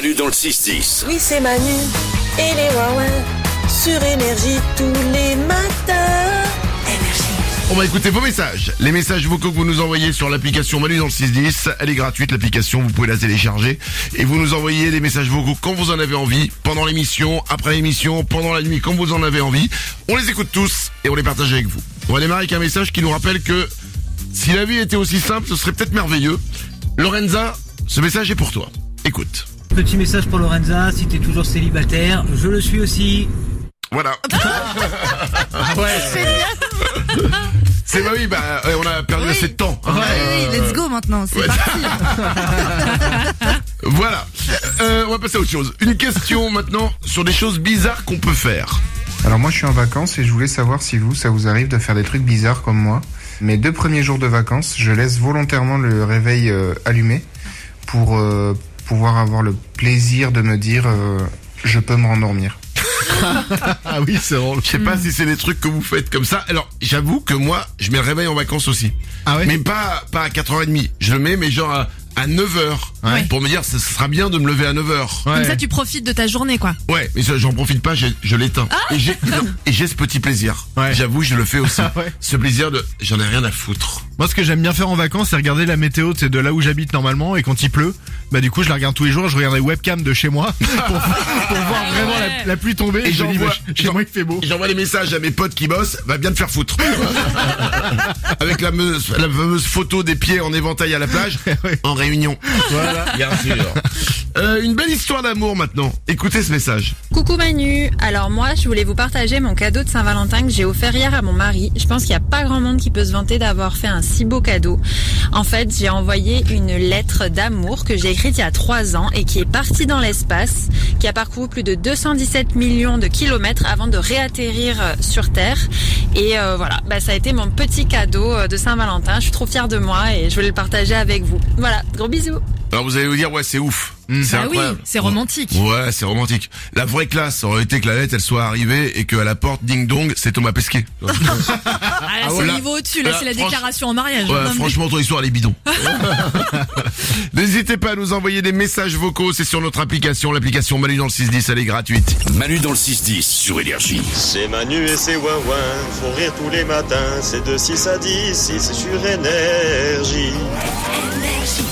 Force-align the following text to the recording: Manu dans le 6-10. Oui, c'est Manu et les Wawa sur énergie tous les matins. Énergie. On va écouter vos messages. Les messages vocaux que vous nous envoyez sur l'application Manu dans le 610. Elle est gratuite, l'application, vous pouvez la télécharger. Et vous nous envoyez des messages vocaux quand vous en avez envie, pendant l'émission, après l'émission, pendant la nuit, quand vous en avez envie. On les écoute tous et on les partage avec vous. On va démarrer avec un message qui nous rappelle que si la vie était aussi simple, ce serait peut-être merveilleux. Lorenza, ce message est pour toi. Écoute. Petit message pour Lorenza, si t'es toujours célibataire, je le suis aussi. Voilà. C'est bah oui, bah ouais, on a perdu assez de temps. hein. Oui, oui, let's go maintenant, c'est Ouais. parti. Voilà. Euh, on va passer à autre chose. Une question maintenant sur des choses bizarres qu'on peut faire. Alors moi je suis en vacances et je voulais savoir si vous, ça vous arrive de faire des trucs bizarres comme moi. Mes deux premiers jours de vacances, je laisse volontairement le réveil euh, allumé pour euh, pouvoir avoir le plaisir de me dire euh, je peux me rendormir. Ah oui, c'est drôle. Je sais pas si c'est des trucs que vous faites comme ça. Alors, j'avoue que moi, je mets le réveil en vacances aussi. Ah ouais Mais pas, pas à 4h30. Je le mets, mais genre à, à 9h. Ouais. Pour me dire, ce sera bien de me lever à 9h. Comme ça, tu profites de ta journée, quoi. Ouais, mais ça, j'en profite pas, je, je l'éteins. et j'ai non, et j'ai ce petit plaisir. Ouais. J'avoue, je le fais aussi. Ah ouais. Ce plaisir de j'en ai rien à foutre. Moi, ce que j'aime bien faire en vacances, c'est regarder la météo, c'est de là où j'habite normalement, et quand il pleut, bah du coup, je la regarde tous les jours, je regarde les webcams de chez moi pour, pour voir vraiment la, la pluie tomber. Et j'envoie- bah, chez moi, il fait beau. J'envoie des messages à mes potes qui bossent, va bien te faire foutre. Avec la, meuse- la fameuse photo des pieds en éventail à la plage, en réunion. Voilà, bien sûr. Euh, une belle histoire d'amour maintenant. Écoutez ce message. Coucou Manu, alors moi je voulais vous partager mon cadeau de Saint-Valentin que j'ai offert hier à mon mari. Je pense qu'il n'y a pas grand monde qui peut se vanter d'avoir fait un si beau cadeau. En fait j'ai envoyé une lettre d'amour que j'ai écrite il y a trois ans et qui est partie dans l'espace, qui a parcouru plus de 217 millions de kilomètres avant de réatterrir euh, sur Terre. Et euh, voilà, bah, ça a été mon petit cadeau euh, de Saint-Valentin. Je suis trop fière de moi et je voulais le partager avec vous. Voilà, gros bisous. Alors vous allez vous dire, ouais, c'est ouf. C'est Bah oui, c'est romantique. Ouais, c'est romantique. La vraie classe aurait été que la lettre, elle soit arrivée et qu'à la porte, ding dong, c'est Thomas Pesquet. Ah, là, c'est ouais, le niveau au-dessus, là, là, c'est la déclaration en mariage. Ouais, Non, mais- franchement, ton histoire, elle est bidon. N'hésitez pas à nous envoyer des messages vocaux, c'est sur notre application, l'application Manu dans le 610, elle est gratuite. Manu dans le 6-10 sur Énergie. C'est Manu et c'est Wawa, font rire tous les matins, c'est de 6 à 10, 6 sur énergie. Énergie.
Manu 0.00 0.14
dans 0.14 0.24
le 0.24 0.32
6-10. 0.32 1.04
Oui, 1.08 1.16
c'est 1.18 1.40
Manu 1.40 1.74
et 2.38 2.54
les 2.54 2.74
Wawa 2.74 3.04
sur 3.68 4.02
énergie 4.02 4.58
tous 4.74 4.94
les 5.12 5.36
matins. 5.36 6.42
Énergie. 6.86 7.70
On 7.70 7.74
va 7.74 7.84
écouter 7.84 8.08
vos 8.08 8.22
messages. 8.22 8.72
Les 8.80 8.92
messages 8.92 9.26
vocaux 9.26 9.50
que 9.50 9.56
vous 9.56 9.66
nous 9.66 9.82
envoyez 9.82 10.14
sur 10.14 10.30
l'application 10.30 10.80
Manu 10.80 10.96
dans 10.96 11.04
le 11.04 11.10
610. 11.10 11.68
Elle 11.80 11.90
est 11.90 11.94
gratuite, 11.94 12.32
l'application, 12.32 12.80
vous 12.80 12.88
pouvez 12.88 13.08
la 13.08 13.18
télécharger. 13.18 13.78
Et 14.14 14.24
vous 14.24 14.38
nous 14.38 14.54
envoyez 14.54 14.90
des 14.90 15.00
messages 15.00 15.28
vocaux 15.28 15.58
quand 15.60 15.74
vous 15.74 15.90
en 15.90 15.98
avez 15.98 16.14
envie, 16.14 16.50
pendant 16.62 16.86
l'émission, 16.86 17.44
après 17.50 17.72
l'émission, 17.72 18.24
pendant 18.24 18.54
la 18.54 18.62
nuit, 18.62 18.80
quand 18.80 18.94
vous 18.94 19.12
en 19.12 19.22
avez 19.22 19.42
envie. 19.42 19.68
On 20.08 20.16
les 20.16 20.30
écoute 20.30 20.48
tous 20.50 20.92
et 21.04 21.10
on 21.10 21.14
les 21.14 21.22
partage 21.22 21.52
avec 21.52 21.66
vous. 21.66 21.80
On 22.08 22.14
va 22.14 22.20
démarrer 22.20 22.40
avec 22.40 22.52
un 22.54 22.58
message 22.58 22.90
qui 22.90 23.02
nous 23.02 23.10
rappelle 23.10 23.42
que 23.42 23.68
si 24.32 24.52
la 24.52 24.64
vie 24.64 24.78
était 24.78 24.96
aussi 24.96 25.20
simple, 25.20 25.46
ce 25.46 25.56
serait 25.56 25.72
peut-être 25.72 25.92
merveilleux. 25.92 26.38
Lorenza, 26.96 27.54
ce 27.86 28.00
message 28.00 28.30
est 28.30 28.36
pour 28.36 28.50
toi. 28.50 28.70
Écoute. 29.04 29.49
Petit 29.74 29.96
message 29.96 30.26
pour 30.26 30.38
Lorenza, 30.38 30.90
si 30.92 31.06
t'es 31.06 31.18
toujours 31.18 31.46
célibataire, 31.46 32.24
je 32.34 32.48
le 32.48 32.60
suis 32.60 32.80
aussi. 32.80 33.28
Voilà. 33.92 34.12
C'est 37.84 38.02
bah 38.04 38.10
oui, 38.16 38.26
bah 38.28 38.38
ouais, 38.66 38.74
on 38.80 38.86
a 38.86 39.02
perdu 39.02 39.28
assez 39.28 39.48
de 39.48 39.54
temps. 39.54 39.80
hein. 39.84 39.92
Oui, 39.96 40.02
oui, 40.52 40.58
let's 40.60 40.72
go 40.72 40.88
maintenant, 40.88 41.24
c'est 41.26 41.40
Ouais. 41.40 41.46
parti. 41.46 41.80
Voilà. 43.82 44.26
Euh, 44.80 45.04
on 45.08 45.12
va 45.12 45.18
passer 45.18 45.38
à 45.38 45.40
autre 45.40 45.50
chose. 45.50 45.72
Une 45.80 45.96
question 45.96 46.50
maintenant 46.50 46.92
sur 47.04 47.24
des 47.24 47.32
choses 47.32 47.58
bizarres 47.58 48.04
qu'on 48.04 48.18
peut 48.18 48.32
faire. 48.34 48.78
Alors 49.24 49.38
moi 49.38 49.50
je 49.50 49.56
suis 49.56 49.66
en 49.66 49.72
vacances 49.72 50.18
et 50.18 50.24
je 50.24 50.30
voulais 50.30 50.46
savoir 50.46 50.82
si 50.82 50.98
vous, 50.98 51.14
ça 51.14 51.30
vous 51.30 51.48
arrive 51.48 51.66
de 51.68 51.78
faire 51.78 51.94
des 51.96 52.04
trucs 52.04 52.22
bizarres 52.22 52.62
comme 52.62 52.76
moi. 52.76 53.00
Mes 53.40 53.56
deux 53.56 53.72
premiers 53.72 54.02
jours 54.02 54.18
de 54.18 54.26
vacances, 54.26 54.74
je 54.78 54.92
laisse 54.92 55.18
volontairement 55.18 55.78
le 55.78 56.04
réveil 56.04 56.50
euh, 56.50 56.74
allumé 56.84 57.24
pour 57.86 58.18
euh, 58.18 58.54
pouvoir 58.90 59.18
avoir 59.18 59.42
le 59.42 59.54
plaisir 59.54 60.32
de 60.32 60.42
me 60.42 60.58
dire 60.58 60.82
euh, 60.84 61.20
je 61.62 61.78
peux 61.78 61.94
me 61.94 62.08
rendormir. 62.08 62.58
Ah 63.84 64.00
oui, 64.00 64.18
c'est 64.20 64.36
drôle. 64.36 64.60
Je 64.64 64.70
sais 64.70 64.78
pas 64.78 64.96
si 64.96 65.12
c'est 65.12 65.26
des 65.26 65.36
trucs 65.36 65.60
que 65.60 65.68
vous 65.68 65.82
faites 65.82 66.08
comme 66.10 66.24
ça. 66.24 66.44
Alors, 66.48 66.68
j'avoue 66.80 67.20
que 67.20 67.34
moi, 67.34 67.66
je 67.78 67.90
mets 67.90 67.98
le 67.98 68.04
réveil 68.04 68.26
en 68.26 68.34
vacances 68.34 68.66
aussi. 68.66 68.92
Ah 69.26 69.36
ouais 69.36 69.46
Mais 69.46 69.58
pas, 69.58 70.02
pas 70.10 70.22
à 70.22 70.28
4h30. 70.28 70.90
Je 71.00 71.12
le 71.12 71.18
mets, 71.18 71.36
mais 71.36 71.50
genre 71.50 71.70
à, 71.70 71.90
à 72.16 72.26
9h. 72.26 72.76
Ouais. 73.02 73.24
Pour 73.24 73.40
me 73.40 73.48
dire, 73.48 73.64
ce 73.64 73.78
sera 73.78 74.08
bien 74.08 74.28
de 74.30 74.38
me 74.38 74.46
lever 74.48 74.66
à 74.66 74.72
9h. 74.74 75.24
Comme 75.24 75.44
ça, 75.44 75.56
tu 75.56 75.68
profites 75.68 76.04
de 76.04 76.12
ta 76.12 76.26
journée, 76.26 76.58
quoi. 76.58 76.74
Ouais, 76.88 77.10
mais 77.14 77.22
ça, 77.22 77.38
j'en 77.38 77.52
profite 77.52 77.80
pas, 77.82 77.94
je, 77.94 78.06
je 78.22 78.36
l'éteins. 78.36 78.68
et 78.90 78.98
j'ai 78.98 79.16
non, 79.26 79.38
et 79.66 79.72
j'ai 79.72 79.86
ce 79.86 79.94
petit 79.94 80.20
plaisir. 80.20 80.66
Ouais. 80.76 80.92
J'avoue, 80.94 81.22
je 81.22 81.34
le 81.34 81.44
fais 81.44 81.58
aussi. 81.58 81.80
Ah 81.82 81.92
ouais. 81.96 82.12
Ce 82.20 82.36
plaisir 82.36 82.70
de 82.70 82.84
j'en 83.00 83.18
ai 83.20 83.26
rien 83.26 83.42
à 83.42 83.50
foutre. 83.50 84.02
Moi, 84.18 84.28
ce 84.28 84.34
que 84.34 84.42
j'aime 84.44 84.60
bien 84.60 84.72
faire 84.74 84.88
en 84.90 84.96
vacances, 84.96 85.30
c'est 85.30 85.36
regarder 85.36 85.64
la 85.64 85.76
météo, 85.78 86.12
c'est 86.16 86.28
de 86.28 86.38
là 86.38 86.52
où 86.52 86.60
j'habite 86.60 86.92
normalement, 86.92 87.36
et 87.36 87.42
quand 87.42 87.62
il 87.62 87.70
pleut, 87.70 87.94
bah 88.32 88.40
du 88.42 88.50
coup, 88.50 88.62
je 88.62 88.68
la 88.68 88.74
regarde 88.74 88.94
tous 88.94 89.04
les 89.06 89.12
jours, 89.12 89.28
je 89.30 89.36
regarde 89.36 89.54
les 89.54 89.60
webcams 89.60 90.02
de 90.02 90.12
chez 90.12 90.28
moi 90.28 90.52
pour, 90.58 90.68
pour 90.68 91.56
voir 91.56 91.84
vraiment 91.94 92.18
la, 92.18 92.44
la 92.44 92.56
pluie 92.58 92.74
tomber. 92.76 93.02
Et 93.06 93.12
j'envoie- 93.12 93.48
bah, 93.48 93.72
chez 93.74 93.90
moi, 93.90 94.02
il 94.02 94.08
fait 94.08 94.24
beau. 94.24 94.40
J'envoie 94.42 94.68
des 94.68 94.74
messages 94.74 95.14
à 95.14 95.18
mes 95.20 95.30
potes 95.30 95.54
qui 95.54 95.68
bossent, 95.68 95.96
va 96.06 96.18
bien 96.18 96.30
te 96.32 96.36
faire 96.36 96.50
foutre. 96.50 96.76
Avec 98.40 98.60
la, 98.60 98.70
meuse- 98.70 99.08
la 99.16 99.28
fameuse 99.28 99.64
photo 99.66 100.02
des 100.02 100.16
pieds 100.16 100.40
en 100.40 100.52
éventail 100.52 100.94
à 100.94 100.98
la 100.98 101.06
plage, 101.06 101.38
en 101.82 101.94
réunion. 102.00 102.36
Voilà, 102.70 103.04
bien 103.16 103.30
sûr. 103.36 103.56
Euh, 104.36 104.62
une 104.62 104.74
belle 104.74 104.90
histoire 104.90 105.22
d'amour 105.22 105.56
maintenant. 105.56 105.92
Écoutez 106.06 106.42
ce 106.42 106.52
message. 106.52 106.94
Coucou 107.12 107.36
Manu, 107.36 107.90
alors 107.98 108.30
moi 108.30 108.54
je 108.54 108.68
voulais 108.68 108.84
vous 108.84 108.94
partager 108.94 109.40
mon 109.40 109.54
cadeau 109.54 109.82
de 109.82 109.88
Saint-Valentin 109.88 110.42
que 110.42 110.50
j'ai 110.50 110.64
offert 110.64 110.94
hier 110.94 111.12
à 111.14 111.22
mon 111.22 111.32
mari. 111.32 111.72
Je 111.76 111.86
pense 111.86 112.02
qu'il 112.02 112.10
n'y 112.10 112.16
a 112.16 112.20
pas 112.20 112.44
grand 112.44 112.60
monde 112.60 112.78
qui 112.78 112.90
peut 112.90 113.04
se 113.04 113.12
vanter 113.12 113.38
d'avoir 113.38 113.76
fait 113.76 113.88
un 113.88 114.02
si 114.02 114.24
beau 114.24 114.40
cadeau. 114.40 114.78
En 115.32 115.42
fait 115.42 115.74
j'ai 115.76 115.88
envoyé 115.88 116.44
une 116.50 116.76
lettre 116.76 117.28
d'amour 117.28 117.84
que 117.84 117.96
j'ai 117.96 118.10
écrite 118.10 118.38
il 118.38 118.40
y 118.40 118.44
a 118.44 118.52
trois 118.52 118.96
ans 118.96 119.08
et 119.14 119.24
qui 119.24 119.40
est 119.40 119.50
partie 119.50 119.86
dans 119.86 120.00
l'espace, 120.00 120.68
qui 121.00 121.08
a 121.08 121.12
parcouru 121.12 121.48
plus 121.48 121.62
de 121.64 121.74
217 121.74 122.54
millions 122.54 122.98
de 122.98 123.08
kilomètres 123.08 123.66
avant 123.66 123.88
de 123.88 123.98
réatterrir 123.98 124.80
euh, 124.80 124.94
sur 125.00 125.30
Terre. 125.30 125.58
Et 126.14 126.38
euh, 126.38 126.56
voilà, 126.56 126.78
bah, 126.88 127.00
ça 127.00 127.12
a 127.12 127.14
été 127.14 127.32
mon 127.32 127.48
petit 127.48 127.86
cadeau 127.86 128.32
euh, 128.32 128.48
de 128.48 128.56
Saint-Valentin. 128.56 129.16
Je 129.16 129.22
suis 129.22 129.30
trop 129.30 129.46
fière 129.46 129.68
de 129.68 129.78
moi 129.78 130.14
et 130.14 130.30
je 130.30 130.34
voulais 130.34 130.48
le 130.48 130.54
partager 130.54 130.94
avec 130.94 131.24
vous. 131.24 131.40
Voilà, 131.56 131.82
gros 131.96 132.08
bisous. 132.08 132.40
Alors 132.72 132.84
vous 132.84 132.96
allez 132.96 133.06
vous 133.08 133.16
dire, 133.16 133.32
ouais, 133.32 133.42
c'est 133.42 133.58
ouf. 133.58 133.94
C'est 134.24 134.36
Bah 134.36 134.48
oui, 134.50 134.58
c'est 134.82 134.98
romantique. 134.98 135.50
Ouais, 135.54 135.92
c'est 135.92 136.04
romantique. 136.04 136.50
La 136.74 136.84
vraie 136.84 137.06
classe 137.06 137.44
aurait 137.44 137.62
été 137.62 137.80
que 137.80 137.86
la 137.88 137.94
lettre, 137.96 138.14
elle 138.14 138.20
soit 138.20 138.44
arrivée 138.44 138.98
et 138.98 139.04
qu'à 139.04 139.22
la 139.22 139.36
porte, 139.36 139.60
ding 139.64 139.86
dong, 139.86 140.12
c'est 140.16 140.32
Thomas 140.32 140.52
Pesquet. 140.52 140.84
Ah, 142.12 142.22
là, 142.22 142.26
c'est 142.28 142.34
ouais, 142.34 142.46
le 142.46 142.52
niveau 142.54 142.76
au-dessus, 142.76 143.02
là, 143.02 143.10
là, 143.10 143.16
c'est 143.20 143.24
la 143.24 143.34
déclaration 143.34 143.88
en 143.88 143.94
mariage. 143.94 144.28
Ouais, 144.28 144.34
Non, 144.34 144.48
mais- 144.50 144.54
franchement, 144.56 144.88
ton 144.88 144.98
histoire, 144.98 145.20
elle 145.20 145.26
est 145.28 145.30
bidon. 145.30 145.54
N'hésitez 147.34 147.76
pas 147.76 147.92
à 147.92 147.94
nous 147.94 148.12
envoyer 148.12 148.42
des 148.42 148.52
messages 148.52 148.94
vocaux, 148.96 149.32
c'est 149.32 149.44
sur 149.44 149.60
notre 149.60 149.80
application, 149.80 150.32
l'application 150.32 150.78
Manu 150.78 150.96
dans 150.96 151.04
le 151.04 151.10
610, 151.10 151.48
elle 151.50 151.58
est 151.58 151.64
gratuite. 151.64 152.16
Manu 152.34 152.58
dans 152.58 152.70
le 152.70 152.76
6-10 152.76 153.22
sur 153.22 153.60
Énergie. 153.60 154.02
C'est 154.12 154.48
Manu 154.48 154.84
et 154.86 154.96
c'est 154.96 155.16
Wawa, 155.16 155.56
font 156.00 156.12
rire 156.16 156.32
tous 156.36 156.50
les 156.50 156.64
matins, 156.64 156.96
c'est 157.22 157.44
de 157.44 157.56
6 157.56 157.86
à 157.86 157.98
10, 157.98 158.34
6 158.34 158.72
sur 158.72 159.06
énergie. 159.06 160.32
Énergie. 161.22 161.62